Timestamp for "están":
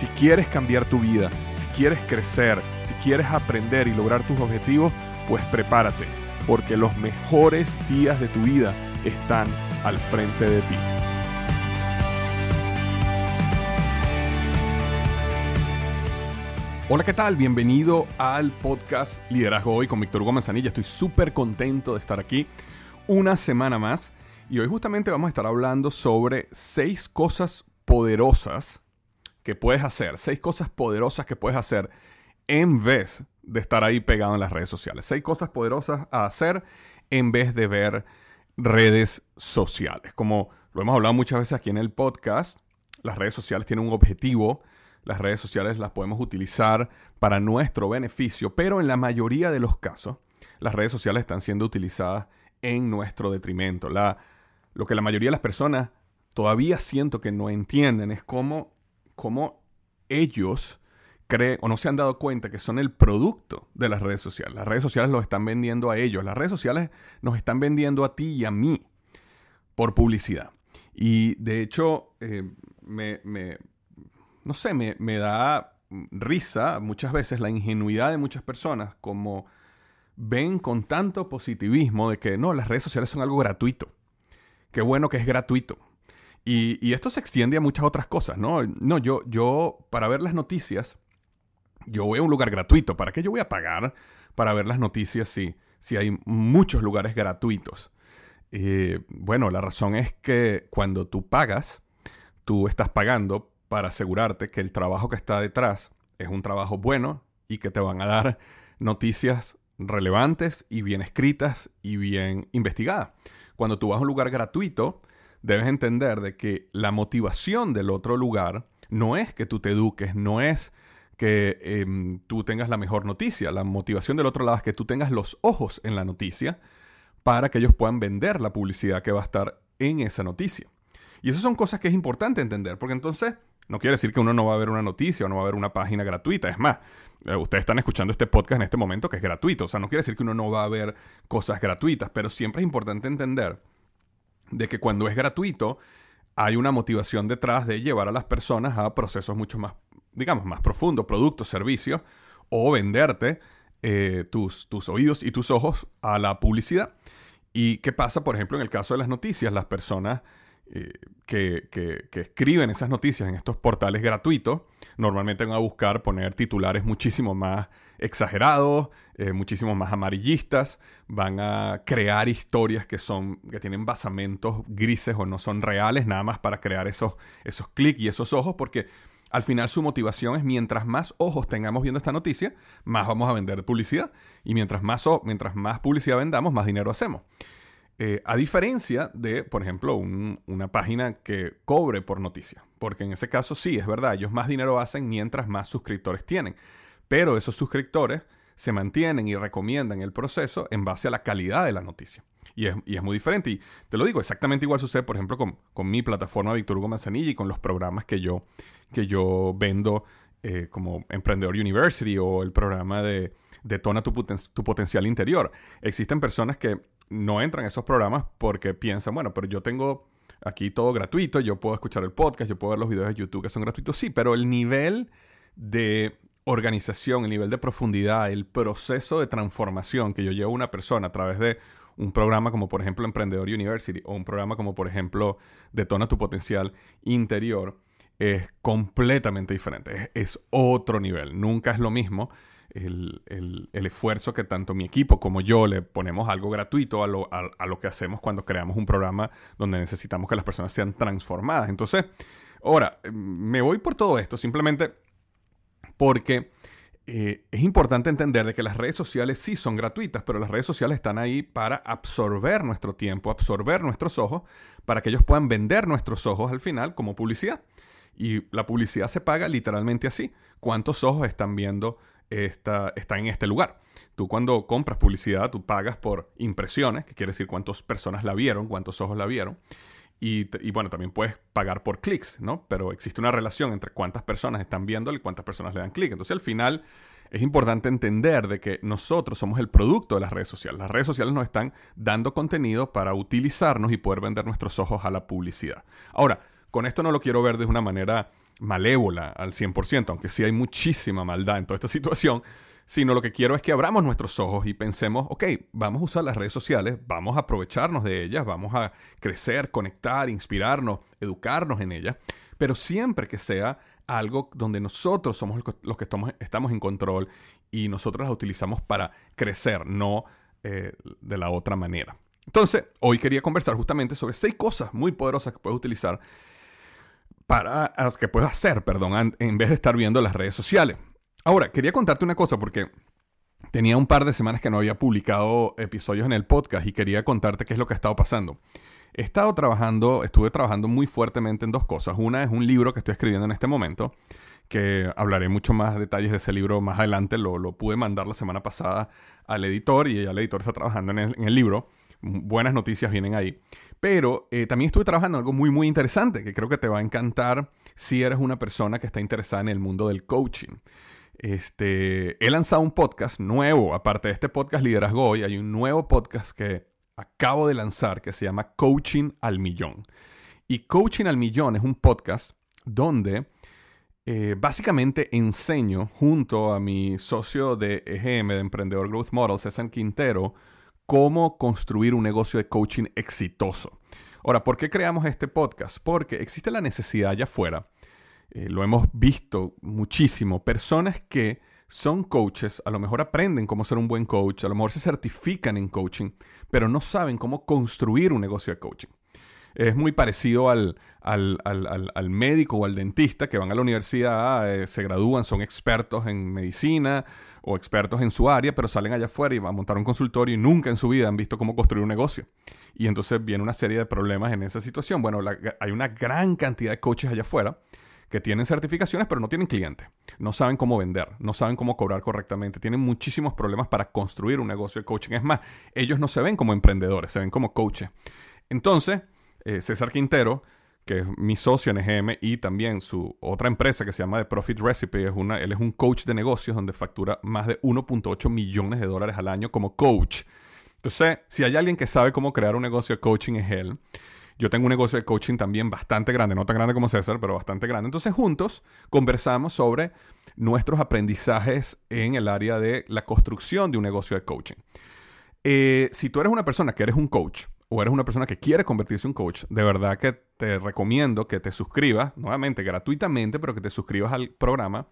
9.04-9.46, 51.20-51.40, 65.20-65.44, 67.36-67.60, 137.62-137.78, 260.94-261.18, 271.28-271.54, 284.60-284.84, 291.44-291.72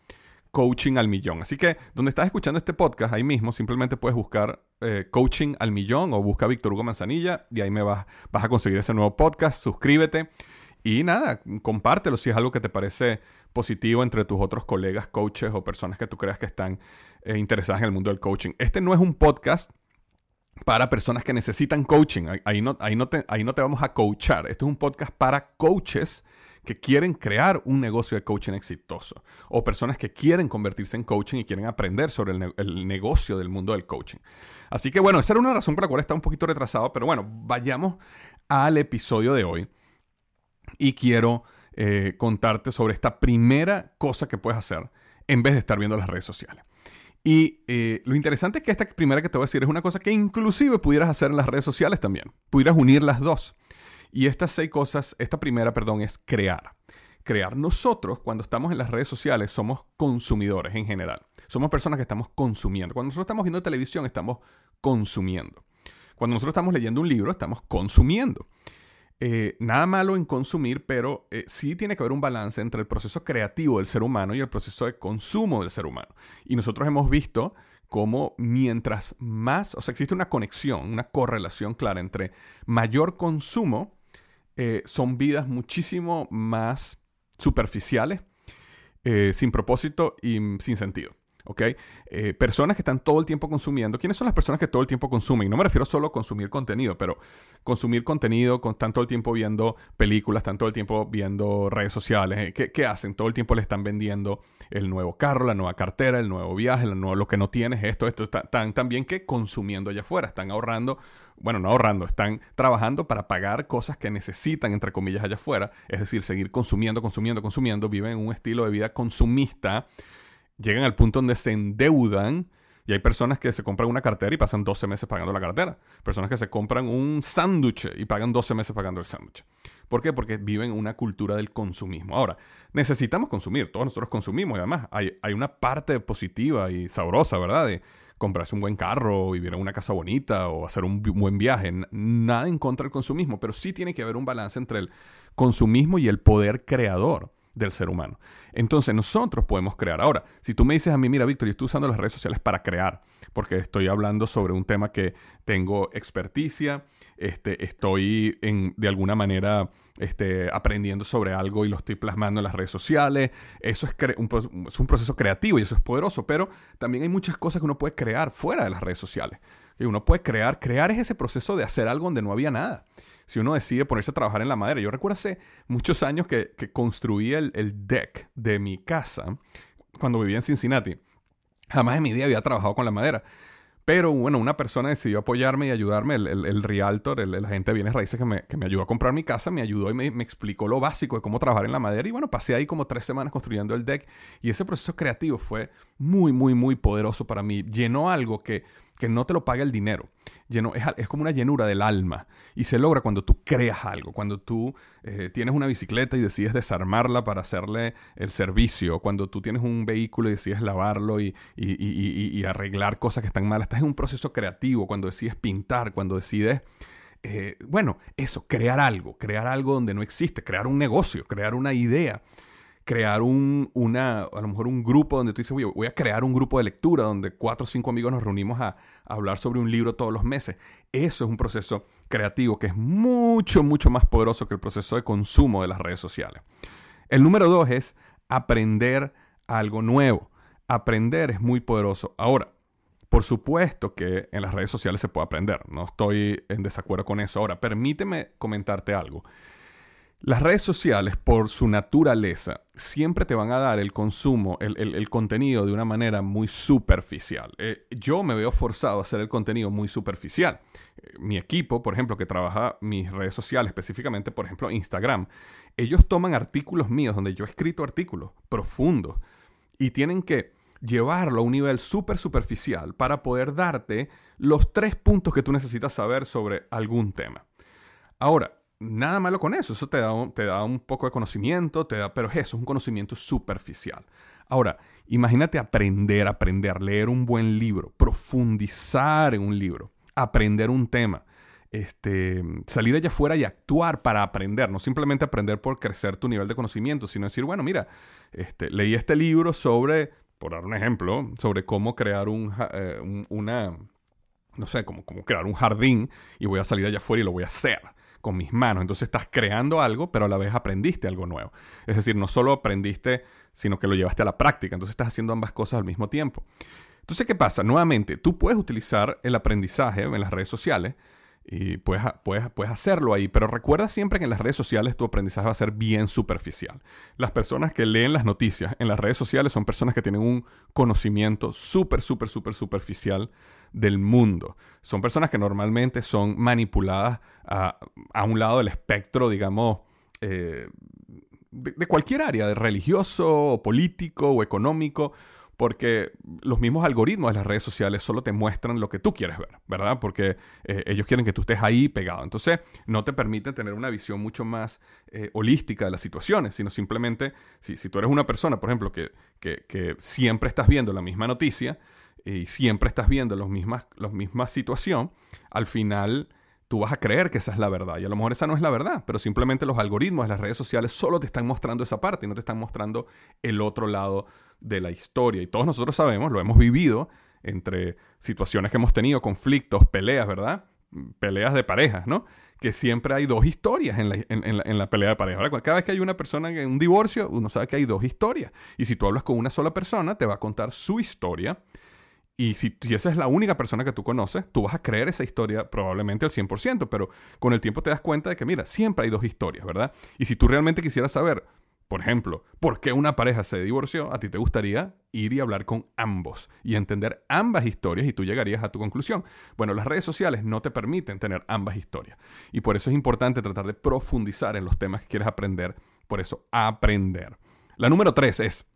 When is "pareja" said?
385.16-385.48, 403.16-403.42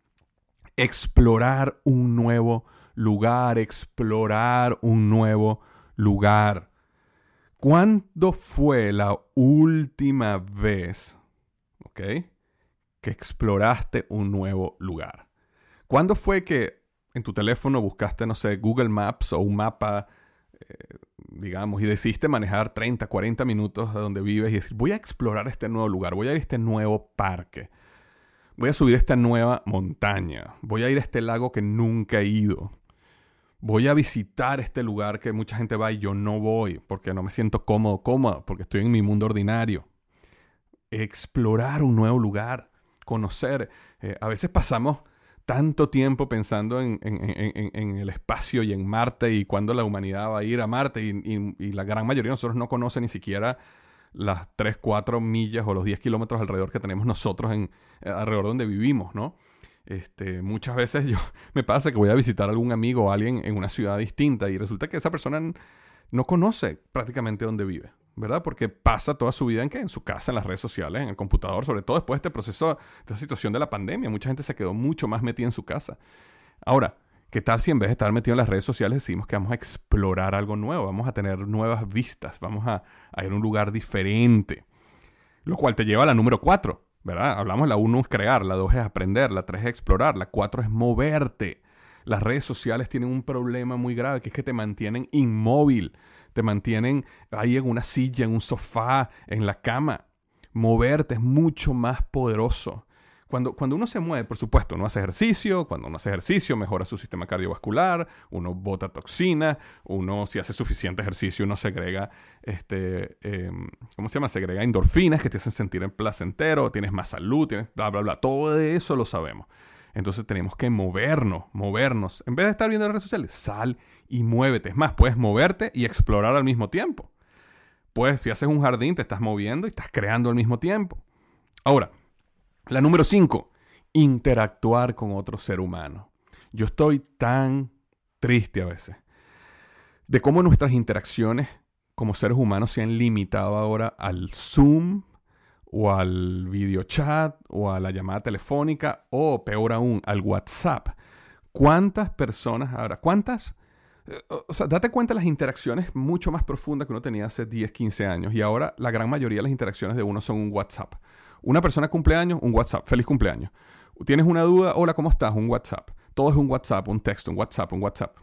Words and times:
explorar 0.75 1.79
un 1.83 2.15
nuevo 2.15 2.65
lugar, 2.93 3.57
explorar 3.57 4.77
un 4.81 5.09
nuevo 5.09 5.61
lugar. 5.95 6.69
¿Cuándo 7.57 8.33
fue 8.33 8.91
la 8.91 9.17
última 9.35 10.37
vez? 10.37 11.17
Que 11.93 12.25
exploraste 13.01 14.05
un 14.09 14.31
nuevo 14.31 14.75
lugar? 14.79 15.27
¿Cuándo 15.87 16.15
fue 16.15 16.43
que 16.43 16.83
en 17.13 17.23
tu 17.23 17.33
teléfono 17.33 17.81
buscaste, 17.81 18.25
no 18.25 18.35
sé, 18.35 18.57
Google 18.57 18.89
Maps 18.89 19.33
o 19.33 19.39
un 19.39 19.55
mapa, 19.55 20.07
eh, 20.59 20.97
digamos, 21.29 21.81
y 21.81 21.85
decidiste 21.85 22.27
manejar 22.27 22.73
30, 22.73 23.07
40 23.07 23.45
minutos 23.45 23.93
de 23.93 23.99
donde 23.99 24.21
vives 24.21 24.51
y 24.51 24.55
decir, 24.55 24.75
voy 24.75 24.91
a 24.91 24.95
explorar 24.95 25.47
este 25.47 25.69
nuevo 25.69 25.87
lugar, 25.87 26.15
voy 26.15 26.27
a 26.27 26.31
ir 26.31 26.37
a 26.37 26.39
este 26.39 26.57
nuevo 26.57 27.11
parque, 27.15 27.69
voy 28.57 28.69
a 28.69 28.73
subir 28.73 28.95
esta 28.95 29.15
nueva 29.15 29.61
montaña, 29.65 30.55
voy 30.61 30.83
a 30.83 30.89
ir 30.89 30.97
a 30.97 31.01
este 31.01 31.21
lago 31.21 31.51
que 31.51 31.61
nunca 31.61 32.21
he 32.21 32.25
ido, 32.25 32.79
voy 33.63 33.87
a 33.87 33.93
visitar 33.93 34.59
este 34.59 34.83
lugar 34.83 35.21
que 35.21 35.31
mucha 35.31 35.55
gente 35.55 35.77
va 35.77 35.89
y 35.89 35.97
yo 35.97 36.13
no 36.13 36.37
voy 36.37 36.81
porque 36.85 37.13
no 37.13 37.23
me 37.23 37.31
siento 37.31 37.63
cómodo, 37.63 38.03
cómodo, 38.03 38.43
porque 38.45 38.63
estoy 38.63 38.81
en 38.81 38.91
mi 38.91 39.01
mundo 39.01 39.25
ordinario. 39.25 39.87
Explorar 40.91 41.81
un 41.81 41.95
nuevo 41.95 42.19
lugar 42.19 42.71
conocer. 43.05 43.69
Eh, 44.01 44.17
a 44.19 44.27
veces 44.27 44.49
pasamos 44.49 45.03
tanto 45.45 45.87
tiempo 45.87 46.27
pensando 46.27 46.81
en, 46.81 46.99
el 47.03 48.09
espacio 48.09 48.63
y 48.63 48.73
en 48.73 48.85
Marte 48.85 49.33
y 49.33 49.45
cuándo 49.45 49.73
la 49.73 49.85
humanidad 49.85 50.29
va 50.29 50.39
a 50.39 50.43
ir 50.43 50.59
a 50.59 50.67
Marte 50.67 51.01
y, 51.01 51.71
la 51.71 51.85
gran 51.85 52.05
mayoría 52.05 52.29
de 52.29 52.33
nosotros 52.33 52.57
no 52.57 52.67
conoce 52.67 52.99
ni 52.99 53.07
siquiera 53.07 53.57
las 54.11 54.53
3, 54.57 54.77
4 54.77 55.21
millas 55.21 55.65
o 55.65 55.73
los 55.73 55.85
10 55.85 56.01
kilómetros 56.01 56.41
alrededor 56.41 56.69
que 56.69 56.81
tenemos 56.81 57.05
nosotros 57.05 57.53
en, 57.53 57.71
alrededor 58.01 58.45
donde 58.45 58.65
vivimos, 58.65 59.15
¿no? 59.15 59.37
Este, 59.85 60.41
muchas 60.41 60.75
veces 60.75 61.05
yo 61.05 61.17
me 61.53 61.63
pasa 61.63 61.91
que 61.91 61.97
voy 61.97 62.09
a 62.09 62.15
visitar 62.15 62.49
a 62.49 62.51
algún 62.51 62.71
amigo 62.71 63.05
o 63.05 63.11
alguien 63.11 63.41
en 63.43 63.57
una 63.57 63.69
ciudad 63.69 63.97
distinta 63.97 64.49
y 64.49 64.57
resulta 64.57 64.87
que 64.87 64.97
esa 64.97 65.11
persona 65.11 65.41
no 66.11 66.23
conoce 66.25 66.79
prácticamente 66.91 67.45
dónde 67.45 67.65
vive. 67.65 67.91
¿verdad? 68.15 68.43
Porque 68.43 68.69
pasa 68.69 69.15
toda 69.15 69.31
su 69.31 69.45
vida 69.45 69.63
en 69.63 69.69
qué? 69.69 69.79
En 69.79 69.89
su 69.89 70.03
casa, 70.03 70.31
en 70.31 70.35
las 70.35 70.45
redes 70.45 70.59
sociales, 70.59 71.01
en 71.01 71.09
el 71.09 71.15
computador, 71.15 71.65
sobre 71.65 71.81
todo 71.81 71.97
después 71.97 72.17
de 72.17 72.27
este 72.27 72.31
proceso, 72.31 72.75
de 72.75 72.81
esta 72.99 73.15
situación 73.15 73.53
de 73.53 73.59
la 73.59 73.69
pandemia. 73.69 74.09
Mucha 74.09 74.29
gente 74.29 74.43
se 74.43 74.55
quedó 74.55 74.73
mucho 74.73 75.07
más 75.07 75.23
metida 75.23 75.47
en 75.47 75.51
su 75.51 75.65
casa. 75.65 75.97
Ahora, 76.65 76.97
¿qué 77.29 77.41
tal 77.41 77.59
si 77.59 77.71
en 77.71 77.79
vez 77.79 77.89
de 77.89 77.93
estar 77.93 78.11
metido 78.11 78.33
en 78.33 78.37
las 78.37 78.49
redes 78.49 78.65
sociales 78.65 78.97
decimos 78.97 79.27
que 79.27 79.35
vamos 79.35 79.51
a 79.51 79.55
explorar 79.55 80.35
algo 80.35 80.55
nuevo, 80.55 80.85
vamos 80.85 81.07
a 81.07 81.13
tener 81.13 81.39
nuevas 81.47 81.87
vistas, 81.87 82.39
vamos 82.39 82.67
a, 82.67 82.83
ir 83.23 83.31
a 83.31 83.35
un 83.35 83.41
lugar 83.41 83.71
diferente? 83.71 84.65
Lo 85.43 85.55
cual 85.57 85.75
te 85.75 85.83
lleva 85.83 86.03
a 86.03 86.05
la 86.05 86.13
número 86.13 86.39
cuatro, 86.39 86.85
¿verdad? 87.03 87.37
Hablamos, 87.37 87.67
la 87.67 87.75
uno 87.75 87.99
es 87.99 88.07
crear, 88.07 88.45
la 88.45 88.55
dos 88.55 88.73
es 88.73 88.79
aprender, 88.79 89.31
la 89.31 89.45
tres 89.45 89.61
es 89.61 89.67
explorar, 89.67 90.17
la 90.17 90.27
cuatro 90.27 90.61
es 90.61 90.69
moverte. 90.69 91.61
Las 92.05 92.21
redes 92.21 92.43
sociales 92.43 92.89
tienen 92.89 93.09
un 93.09 93.23
problema 93.23 93.77
muy 93.77 93.95
grave 93.95 94.21
que 94.21 94.29
es 94.29 94.33
que 94.35 94.43
te 94.43 94.53
mantienen 94.53 95.07
inmóvil 95.11 95.93
te 96.33 96.43
mantienen 96.43 97.05
ahí 97.31 97.57
en 97.57 97.69
una 97.69 97.83
silla, 97.83 98.25
en 98.25 98.31
un 98.31 98.41
sofá, 98.41 99.09
en 99.27 99.45
la 99.45 99.61
cama. 99.61 100.07
Moverte 100.51 101.15
es 101.15 101.21
mucho 101.21 101.73
más 101.73 102.03
poderoso. 102.03 102.85
Cuando, 103.33 103.53
cuando, 103.53 103.75
uno 103.75 103.87
se 103.87 103.99
mueve, 103.99 104.25
por 104.25 104.37
supuesto, 104.37 104.75
uno 104.75 104.85
hace 104.85 104.99
ejercicio, 104.99 105.67
cuando 105.67 105.87
uno 105.87 105.95
hace 105.95 106.09
ejercicio 106.09 106.55
mejora 106.55 106.85
su 106.85 106.99
sistema 106.99 107.25
cardiovascular, 107.25 108.07
uno 108.29 108.53
bota 108.53 108.89
toxina, 108.89 109.57
uno 109.85 110.27
si 110.27 110.37
hace 110.37 110.53
suficiente 110.53 111.01
ejercicio, 111.01 111.43
uno 111.43 111.55
segrega, 111.55 112.11
este, 112.43 113.17
em, 113.21 113.69
¿cómo 113.95 114.07
se 114.07 114.13
llama? 114.13 114.29
Segrega 114.29 114.61
endorfinas 114.61 115.19
que 115.19 115.31
te 115.31 115.37
hacen 115.37 115.51
sentir 115.51 115.81
en 115.81 115.89
placentero, 115.89 116.71
tienes 116.71 116.91
más 116.91 117.09
salud, 117.09 117.47
tienes 117.47 117.69
bla, 117.73 117.89
bla, 117.89 118.01
bla. 118.01 118.15
Todo 118.17 118.59
eso 118.59 118.95
lo 118.95 119.03
sabemos. 119.03 119.47
Entonces 119.95 120.27
tenemos 120.27 120.55
que 120.55 120.69
movernos, 120.69 121.45
movernos. 121.53 122.23
En 122.27 122.35
vez 122.35 122.45
de 122.45 122.51
estar 122.51 122.69
viendo 122.69 122.85
las 122.85 122.91
redes 122.91 123.03
sociales, 123.05 123.33
sal 123.33 123.79
y 124.07 124.21
muévete. 124.21 124.69
Es 124.69 124.75
más, 124.75 124.93
puedes 124.93 125.17
moverte 125.17 125.71
y 125.73 125.85
explorar 125.85 126.35
al 126.35 126.43
mismo 126.43 126.69
tiempo. 126.69 127.09
Pues 127.93 128.21
si 128.21 128.29
haces 128.29 128.47
un 128.47 128.61
jardín, 128.61 128.93
te 128.93 129.01
estás 129.01 129.21
moviendo 129.21 129.65
y 129.65 129.69
estás 129.69 129.87
creando 129.91 130.29
al 130.29 130.35
mismo 130.35 130.59
tiempo. 130.59 131.01
Ahora, 131.63 131.89
la 132.67 132.81
número 132.81 133.03
5, 133.03 133.51
interactuar 133.93 134.95
con 134.95 135.13
otro 135.13 135.37
ser 135.37 135.59
humano. 135.59 136.11
Yo 136.51 136.65
estoy 136.65 136.99
tan 136.99 137.71
triste 138.19 138.61
a 138.61 138.65
veces 138.65 138.95
de 140.07 140.21
cómo 140.21 140.43
nuestras 140.43 140.71
interacciones 140.71 141.47
como 141.95 142.13
seres 142.13 142.37
humanos 142.37 142.71
se 142.71 142.81
han 142.81 142.97
limitado 142.97 143.57
ahora 143.57 143.87
al 143.97 144.29
Zoom, 144.33 145.03
o 145.75 145.91
al 145.91 146.47
video 146.49 146.83
chat 146.83 147.35
o 147.49 147.71
a 147.71 147.79
la 147.79 147.89
llamada 147.89 148.19
telefónica 148.19 149.07
o 149.09 149.43
peor 149.43 149.73
aún 149.73 150.01
al 150.05 150.21
WhatsApp. 150.21 150.89
¿Cuántas 151.51 152.11
personas 152.11 152.75
ahora, 152.75 152.99
cuántas 152.99 153.55
eh, 154.05 154.21
o 154.47 154.53
sea, 154.53 154.67
date 154.67 154.91
cuenta 154.91 155.13
de 155.13 155.19
las 155.19 155.25
interacciones 155.25 155.95
mucho 155.95 156.31
más 156.31 156.43
profundas 156.43 156.85
que 156.85 156.93
uno 156.93 157.01
tenía 157.01 157.25
hace 157.25 157.47
10, 157.47 157.71
15 157.71 158.05
años. 158.05 158.33
Y 158.33 158.41
ahora 158.41 158.75
la 158.77 158.91
gran 158.91 159.09
mayoría 159.09 159.37
de 159.37 159.43
las 159.43 159.51
interacciones 159.51 159.97
de 159.97 160.03
uno 160.03 160.21
son 160.21 160.37
un 160.37 160.49
WhatsApp. 160.51 160.93
Una 161.43 161.61
persona 161.61 161.87
cumpleaños, 161.87 162.39
un 162.41 162.53
WhatsApp. 162.55 162.87
Feliz 162.87 163.05
cumpleaños. 163.05 163.51
¿Tienes 164.05 164.25
una 164.25 164.41
duda? 164.41 164.73
Hola, 164.75 164.93
¿cómo 164.93 165.09
estás? 165.09 165.33
Un 165.35 165.49
WhatsApp. 165.49 165.91
Todo 166.13 166.29
es 166.29 166.35
un 166.35 166.49
WhatsApp, 166.49 166.87
un 166.87 166.99
texto, 166.99 167.31
un 167.31 167.37
WhatsApp, 167.37 167.71
un 167.73 167.83
WhatsApp 167.83 168.15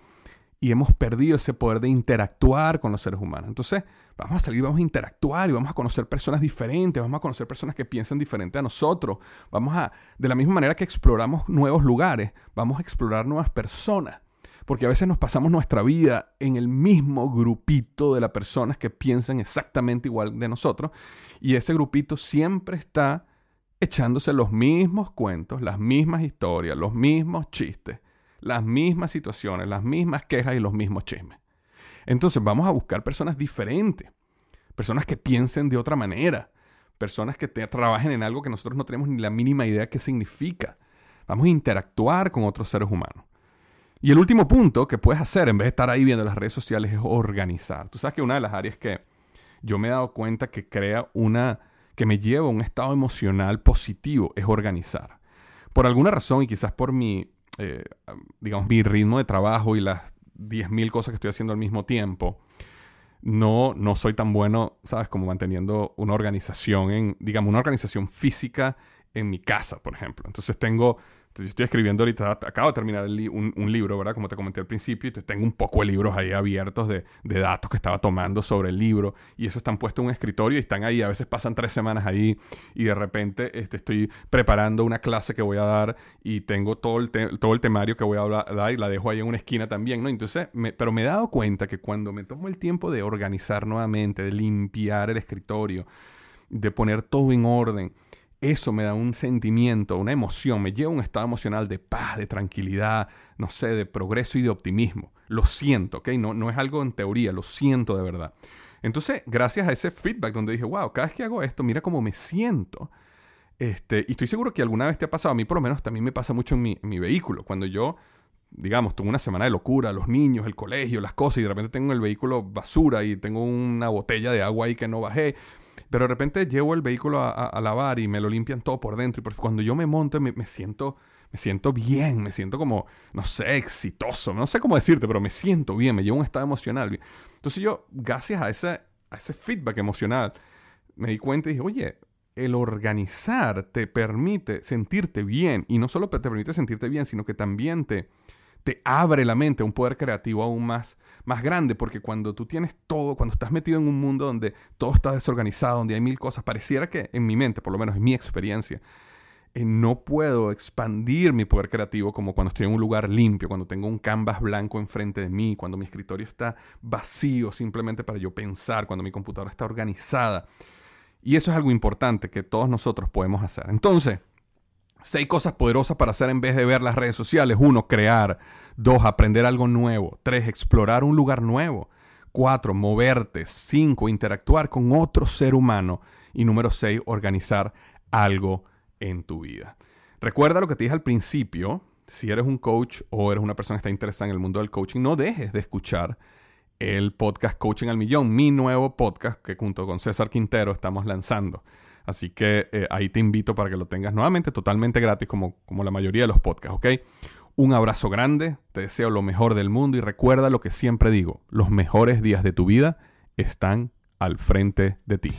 y 0.61 0.70
hemos 0.70 0.92
perdido 0.92 1.37
ese 1.37 1.54
poder 1.54 1.80
de 1.80 1.88
interactuar 1.88 2.80
con 2.80 2.92
los 2.92 3.00
seres 3.00 3.18
humanos. 3.18 3.48
Entonces, 3.48 3.83
vamos 4.18 4.37
a 4.37 4.38
salir, 4.38 4.62
vamos 4.62 4.78
a 4.78 4.83
interactuar 4.83 5.48
y 5.48 5.54
vamos 5.54 5.70
a 5.70 5.72
conocer 5.72 6.06
personas 6.06 6.42
diferentes, 6.42 7.02
vamos 7.02 7.16
a 7.16 7.20
conocer 7.20 7.46
personas 7.46 7.74
que 7.74 7.87
piensan 7.87 8.18
diferente 8.18 8.59
a 8.59 8.62
nosotros. 8.62 9.18
Vamos 9.50 9.74
a, 9.74 9.90
de 10.18 10.28
la 10.28 10.35
misma 10.35 10.54
manera 10.54 10.76
que 10.76 10.85
exploramos 10.85 11.48
nuevos 11.48 11.83
lugares, 11.83 12.33
vamos 12.54 12.78
a 12.78 12.83
explorar 12.83 13.26
nuevas 13.26 13.48
personas. 13.48 14.20
Porque 14.70 14.87
a 14.87 14.88
veces 14.88 15.09
nos 15.09 15.18
pasamos 15.18 15.50
nuestra 15.50 15.83
vida 15.83 16.37
en 16.38 16.54
el 16.54 16.68
mismo 16.68 17.28
grupito 17.33 18.14
de 18.14 18.20
las 18.20 18.30
personas 18.30 18.78
que 18.78 18.88
piensan 18.88 19.40
exactamente 19.40 20.06
igual 20.06 20.38
de 20.38 20.46
nosotros. 20.46 20.92
Y 21.40 21.56
ese 21.56 21.74
grupito 21.74 22.16
siempre 22.16 22.76
está 22.76 23.26
echándose 23.80 24.33
los 24.33 24.52
mismos 24.52 25.11
cuentos, 25.11 25.61
las 25.61 25.80
mismas 25.80 26.22
historias, 26.22 26.76
los 26.76 26.94
mismos 26.94 27.50
chistes 27.50 27.98
las 28.40 28.62
mismas 28.62 29.11
situaciones, 29.11 29.68
las 29.68 29.83
mismas 29.83 30.24
quejas 30.26 30.54
y 30.54 30.61
los 30.61 30.72
mismos 30.72 31.04
chismes. 31.04 31.38
Entonces 32.06 32.42
vamos 32.42 32.66
a 32.66 32.70
buscar 32.70 33.04
personas 33.04 33.37
diferentes, 33.37 34.11
personas 34.74 35.06
que 35.06 35.16
piensen 35.16 35.68
de 35.68 35.76
otra 35.76 35.96
manera, 35.96 36.50
personas 36.98 37.37
que 37.37 37.48
trabajen 37.48 38.12
en 38.12 38.22
algo 38.22 38.42
que 38.42 38.50
nosotros 38.50 38.76
no 38.76 38.85
tenemos 38.85 39.09
ni 39.09 39.20
la 39.20 39.30
mínima 39.30 39.66
idea 39.66 39.88
qué 39.88 39.98
significa. 39.98 40.78
Vamos 41.26 41.46
a 41.46 41.50
interactuar 41.50 42.30
con 42.30 42.44
otros 42.44 42.68
seres 42.68 42.90
humanos. 42.90 43.30
Y 44.01 44.13
el 44.13 44.19
último 44.19 44.49
punto 44.49 44.89
que 44.89 44.99
puedes 44.99 45.21
hacer 45.21 45.49
en 45.49 45.59
vez 45.59 45.67
de 45.67 45.71
estar 45.71 45.91
ahí 45.91 46.05
viendo 46.05 46.25
las 46.25 46.35
redes 46.35 46.55
sociales 46.55 46.93
es 46.93 47.01
organizar. 47.03 47.89
Tú 47.89 47.99
sabes 47.99 48.15
que 48.15 48.23
una 48.23 48.35
de 48.35 48.41
las 48.41 48.55
áreas 48.55 48.77
que 48.79 49.03
yo 49.63 49.79
me 49.79 49.89
he 49.89 49.91
dado 49.91 50.13
cuenta 50.13 50.51
que 50.51 50.69
crea 50.69 51.11
una, 51.13 51.61
que 51.95 52.07
me 52.07 52.19
lleva 52.19 52.47
a 52.47 52.51
un 52.51 52.63
estado 52.63 52.93
emocional 52.93 53.61
positivo 53.61 54.33
es 54.37 54.45
organizar. 54.47 55.21
Por 55.73 55.87
alguna 55.87 56.11
razón 56.11 56.43
y 56.43 56.47
quizás 56.47 56.73
por 56.73 56.93
mi 56.93 57.31
eh, 57.61 57.85
digamos, 58.41 58.71
mi 58.71 58.83
ritmo 58.83 59.19
de 59.19 59.25
trabajo 59.25 59.77
y 59.77 59.83
las 59.83 60.15
10.000 60.39 60.91
cosas 60.91 61.13
que 61.13 61.17
estoy 61.17 61.29
haciendo 61.29 61.53
al 61.53 61.59
mismo 61.59 61.85
tiempo, 61.85 62.41
no, 63.21 63.75
no 63.77 63.97
soy 63.97 64.15
tan 64.15 64.33
bueno, 64.33 64.79
¿sabes? 64.83 65.11
Como 65.11 65.27
manteniendo 65.27 65.93
una 65.99 66.15
organización 66.15 66.91
en, 66.91 67.17
digamos, 67.21 67.51
una 67.51 67.59
organización 67.59 68.09
física 68.09 68.79
en 69.14 69.31
mi 69.31 69.38
casa, 69.38 69.83
por 69.83 69.94
ejemplo. 69.94 70.25
Entonces 70.27 70.59
tengo 70.59 70.99
yo 71.37 71.44
estoy 71.44 71.64
escribiendo 71.64 72.03
ahorita, 72.03 72.33
acabo 72.33 72.68
de 72.68 72.75
terminar 72.75 73.05
un, 73.05 73.73
libro, 73.73 73.96
¿verdad? 73.96 74.14
Como 74.14 74.27
te 74.27 74.35
comenté 74.35 74.61
al 74.61 74.66
principio, 74.66 75.09
y 75.09 75.12
tengo 75.12 75.44
un 75.44 75.53
poco 75.53 75.81
de 75.81 75.87
libros 75.87 76.16
ahí 76.16 76.33
abiertos 76.33 76.88
de, 76.88 77.05
de, 77.23 77.38
datos 77.38 77.70
que 77.70 77.77
estaba 77.77 78.01
tomando 78.01 78.42
sobre 78.42 78.70
el 78.70 78.79
libro, 78.79 79.14
y 79.37 79.46
eso 79.46 79.59
están 79.59 79.79
puestos 79.79 80.03
en 80.03 80.07
un 80.07 80.12
escritorio 80.12 80.59
y 80.59 80.61
están 80.61 80.83
ahí, 80.83 81.03
a 81.03 81.09
veces 81.09 81.29
pasan 81.29 81.55
tres 81.55 81.70
semanas 81.70 82.05
ahí, 82.05 82.37
y 82.75 82.85
de 82.85 82.94
repente 82.96 83.59
este, 83.59 83.77
estoy 83.77 84.11
preparando 84.29 84.85
una 84.85 84.99
clase 84.99 85.33
que 85.33 85.42
voy 85.42 85.59
a 85.59 85.62
dar 85.62 85.96
y 86.25 86.40
tengo 86.40 86.77
todo 86.77 86.99
el, 86.99 87.11
todo 87.11 87.53
el 87.53 87.61
temario 87.61 87.94
que 87.94 88.03
voy 88.03 88.18
a 88.18 88.44
dar 88.53 88.73
y 88.73 88.77
la 88.77 88.88
dejo 88.88 89.09
ahí 89.09 89.20
en 89.20 89.27
una 89.27 89.37
esquina 89.37 89.68
también, 89.68 90.03
¿no? 90.03 90.09
Entonces, 90.09 90.49
pero 90.77 90.90
me 90.90 91.03
he 91.03 91.05
dado 91.05 91.31
cuenta 91.31 91.68
que 91.68 91.79
cuando 91.79 92.12
me 92.12 92.25
tomo 92.25 92.49
el 92.49 92.59
tiempo 92.59 92.90
de 92.90 93.03
organizar 93.03 93.68
nuevamente, 93.68 94.25
de 94.25 94.33
limpiar 94.33 95.11
el 95.11 95.16
escritorio, 95.16 95.87
de 96.49 96.73
poner 96.73 97.03
todo 97.03 97.31
en 97.31 97.44
orden, 97.46 97.92
eso 98.40 98.72
me 98.72 98.85
da 98.85 98.94
un 98.94 99.14
sentimiento, 99.14 99.96
una 99.96 100.12
emoción, 100.12 100.62
me 100.62 100.72
lleva 100.72 100.90
a 100.90 100.94
un 100.94 101.00
estado 101.00 101.26
emocional 101.26 101.68
de 101.68 101.79
paz, 101.79 102.16
de 102.16 102.26
tranquilidad, 102.26 103.09
no 103.37 103.48
sé, 103.48 103.68
de 103.68 103.87
progreso 103.87 104.38
y 104.38 104.42
de 104.42 104.48
optimismo. 104.48 105.12
Lo 105.29 105.44
siento, 105.44 105.98
¿ok? 105.98 106.09
No, 106.18 106.33
no 106.33 106.50
es 106.50 106.57
algo 106.57 106.83
en 106.83 106.92
teoría, 106.92 107.33
lo 107.33 107.42
siento 107.42 107.96
de 107.96 108.03
verdad. 108.03 108.35
Entonces, 108.83 109.22
gracias 109.26 109.68
a 109.68 109.72
ese 109.72 109.90
feedback 109.90 110.33
donde 110.33 110.53
dije, 110.53 110.64
wow, 110.64 110.92
cada 110.92 111.09
vez 111.09 111.14
que 111.14 111.22
hago 111.22 111.42
esto, 111.42 111.62
mira 111.62 111.83
cómo 111.83 112.00
me 112.00 112.12
siento. 112.12 112.90
Este, 113.59 114.07
y 114.09 114.12
estoy 114.12 114.26
seguro 114.26 114.55
que 114.55 114.62
alguna 114.62 114.87
vez 114.87 114.96
te 114.96 115.05
ha 115.05 115.11
pasado, 115.11 115.33
a 115.33 115.35
mí 115.35 115.44
por 115.44 115.57
lo 115.57 115.61
menos 115.61 115.83
también 115.83 116.03
me 116.03 116.12
pasa 116.12 116.33
mucho 116.33 116.55
en 116.55 116.62
mi, 116.62 116.79
mi 116.81 116.98
vehículo. 116.98 117.44
Cuando 117.44 117.66
yo, 117.66 117.96
digamos, 118.50 118.96
tuve 118.96 119.11
una 119.11 119.18
semana 119.18 119.44
de 119.44 119.50
locura, 119.50 119.92
los 119.92 120.09
niños, 120.09 120.46
el 120.46 120.55
colegio, 120.55 121.03
las 121.03 121.12
cosas, 121.12 121.38
y 121.38 121.42
de 121.42 121.48
repente 121.48 121.68
tengo 121.68 121.92
el 121.92 122.00
vehículo 122.00 122.42
basura 122.42 123.05
y 123.05 123.16
tengo 123.16 123.44
una 123.44 123.90
botella 123.90 124.33
de 124.33 124.42
agua 124.42 124.64
ahí 124.64 124.74
que 124.74 124.88
no 124.88 125.03
bajé 125.03 125.37
pero 125.88 126.05
de 126.05 126.09
repente 126.09 126.47
llevo 126.47 126.75
el 126.75 126.83
vehículo 126.83 127.23
a, 127.23 127.61
lavar 127.61 127.99
y 127.99 128.09
me 128.09 128.21
lo 128.21 128.29
limpian 128.29 128.61
todo 128.61 128.81
por 128.81 128.97
dentro. 128.97 129.23
Y 129.25 129.35
cuando 129.35 129.62
yo 129.62 129.75
me 129.75 129.87
monto 129.87 130.21
me, 130.21 130.33
me, 130.33 130.47
siento, 130.47 130.97
me 131.33 131.38
siento 131.38 131.73
bien, 131.73 132.23
me 132.23 132.33
siento 132.33 132.59
como, 132.59 132.87
no 133.12 133.23
sé, 133.23 133.57
exitoso. 133.57 134.35
No 134.35 134.47
sé 134.47 134.61
cómo 134.61 134.75
decirte, 134.75 135.07
pero 135.07 135.21
me 135.21 135.31
siento 135.31 135.77
bien, 135.77 135.97
me 135.97 136.05
llevo 136.05 136.19
un 136.19 136.25
estado 136.25 136.45
emocional. 136.45 136.99
Entonces 137.37 137.62
yo, 137.62 137.87
gracias 137.90 138.43
a 138.43 138.51
ese, 138.51 138.69
a 138.69 139.16
ese 139.16 139.33
feedback 139.33 139.79
emocional, 139.79 140.33
me 140.97 141.09
di 141.09 141.19
cuenta 141.19 141.49
y 141.49 141.55
dije, 141.55 141.64
oye, 141.64 141.99
el 142.35 142.55
organizar 142.55 143.64
te 143.64 143.87
permite 143.87 144.62
sentirte 144.62 145.25
bien. 145.25 145.64
Y 145.69 145.79
no 145.79 145.88
solo 145.88 146.09
te 146.09 146.21
permite 146.21 146.53
sentirte 146.53 146.88
bien, 146.88 147.07
sino 147.07 147.25
que 147.25 147.35
también 147.35 147.85
te 147.85 148.09
te 148.64 148.81
abre 148.85 149.25
la 149.25 149.35
mente 149.35 149.62
a 149.62 149.66
un 149.66 149.73
poder 149.73 149.96
creativo 149.96 150.42
aún 150.42 150.66
más, 150.66 150.96
más 151.25 151.42
grande, 151.42 151.75
porque 151.75 152.01
cuando 152.01 152.35
tú 152.35 152.46
tienes 152.46 152.77
todo, 152.87 153.16
cuando 153.16 153.33
estás 153.33 153.53
metido 153.53 153.79
en 153.79 153.88
un 153.88 154.01
mundo 154.01 154.27
donde 154.27 154.55
todo 154.79 154.94
está 154.94 155.12
desorganizado, 155.12 155.79
donde 155.79 155.94
hay 155.94 156.01
mil 156.01 156.18
cosas, 156.18 156.44
pareciera 156.44 156.88
que 156.88 157.11
en 157.12 157.27
mi 157.27 157.37
mente, 157.37 157.62
por 157.62 157.73
lo 157.73 157.79
menos 157.79 157.96
en 157.96 158.05
mi 158.05 158.14
experiencia, 158.14 158.81
eh, 159.53 159.64
no 159.64 160.05
puedo 160.05 160.53
expandir 160.53 161.33
mi 161.33 161.44
poder 161.44 161.68
creativo 161.68 162.12
como 162.12 162.35
cuando 162.35 162.51
estoy 162.51 162.66
en 162.66 162.73
un 162.73 162.81
lugar 162.81 163.09
limpio, 163.09 163.49
cuando 163.49 163.66
tengo 163.66 163.88
un 163.88 163.99
canvas 163.99 164.40
blanco 164.40 164.79
enfrente 164.79 165.23
de 165.23 165.29
mí, 165.29 165.57
cuando 165.57 165.77
mi 165.77 165.85
escritorio 165.85 166.25
está 166.25 166.55
vacío 166.81 167.51
simplemente 167.51 168.05
para 168.05 168.18
yo 168.18 168.33
pensar, 168.33 168.87
cuando 168.87 169.03
mi 169.03 169.11
computadora 169.11 169.51
está 169.51 169.64
organizada. 169.64 170.46
Y 171.23 171.37
eso 171.37 171.51
es 171.51 171.57
algo 171.57 171.70
importante 171.70 172.31
que 172.31 172.42
todos 172.42 172.68
nosotros 172.68 173.11
podemos 173.11 173.42
hacer. 173.42 173.66
Entonces, 173.68 174.20
Seis 175.03 175.27
cosas 175.27 175.55
poderosas 175.55 175.97
para 175.97 176.11
hacer 176.11 176.31
en 176.31 176.41
vez 176.41 176.57
de 176.57 176.65
ver 176.65 176.83
las 176.83 176.95
redes 176.95 177.17
sociales. 177.17 177.57
Uno, 177.61 177.87
crear. 177.87 178.39
Dos, 178.77 179.05
aprender 179.05 179.47
algo 179.47 179.69
nuevo. 179.69 180.19
Tres, 180.23 180.49
explorar 180.49 181.05
un 181.05 181.17
lugar 181.17 181.43
nuevo. 181.43 181.89
Cuatro, 182.33 182.75
moverte. 182.75 183.45
Cinco, 183.47 184.09
interactuar 184.09 184.69
con 184.69 184.93
otro 184.93 185.27
ser 185.27 185.55
humano. 185.55 186.01
Y 186.33 186.45
número 186.45 186.71
seis, 186.71 187.01
organizar 187.07 187.73
algo 188.11 188.65
en 189.01 189.23
tu 189.23 189.41
vida. 189.41 189.77
Recuerda 190.21 190.61
lo 190.61 190.69
que 190.69 190.77
te 190.77 190.85
dije 190.85 190.95
al 190.95 191.03
principio. 191.03 191.83
Si 192.07 192.31
eres 192.31 192.45
un 192.45 192.59
coach 192.59 193.03
o 193.11 193.33
eres 193.33 193.43
una 193.43 193.55
persona 193.55 193.79
que 193.79 193.81
está 193.81 193.91
interesada 193.91 194.29
en 194.29 194.35
el 194.35 194.41
mundo 194.41 194.61
del 194.61 194.71
coaching, 194.71 195.01
no 195.01 195.17
dejes 195.17 195.53
de 195.53 195.61
escuchar 195.61 196.19
el 196.81 197.13
podcast 197.13 197.59
Coaching 197.59 197.89
al 197.89 197.99
Millón, 197.99 198.35
mi 198.35 198.51
nuevo 198.51 198.97
podcast 198.97 199.41
que 199.43 199.55
junto 199.55 199.87
con 199.87 200.01
César 200.01 200.31
Quintero 200.31 200.73
estamos 200.73 201.05
lanzando. 201.05 201.63
Así 202.11 202.31
que 202.31 202.68
eh, 202.73 202.87
ahí 202.90 203.09
te 203.09 203.20
invito 203.20 203.55
para 203.55 203.70
que 203.70 203.77
lo 203.77 203.87
tengas 203.87 204.12
nuevamente 204.12 204.51
totalmente 204.53 205.01
gratis 205.01 205.29
como, 205.29 205.57
como 205.64 205.85
la 205.85 205.90
mayoría 205.90 206.23
de 206.23 206.29
los 206.29 206.40
podcasts, 206.40 206.77
¿ok? 206.77 207.01
Un 207.55 207.73
abrazo 207.73 208.11
grande, 208.11 208.57
te 208.73 208.83
deseo 208.83 209.11
lo 209.11 209.23
mejor 209.23 209.55
del 209.55 209.70
mundo 209.70 209.96
y 209.96 210.01
recuerda 210.01 210.51
lo 210.51 210.61
que 210.61 210.70
siempre 210.70 211.11
digo, 211.11 211.42
los 211.51 211.70
mejores 211.70 212.20
días 212.20 212.42
de 212.42 212.53
tu 212.53 212.64
vida 212.64 212.99
están 213.37 213.92
al 214.18 214.38
frente 214.38 214.99
de 215.07 215.18
ti. 215.18 215.33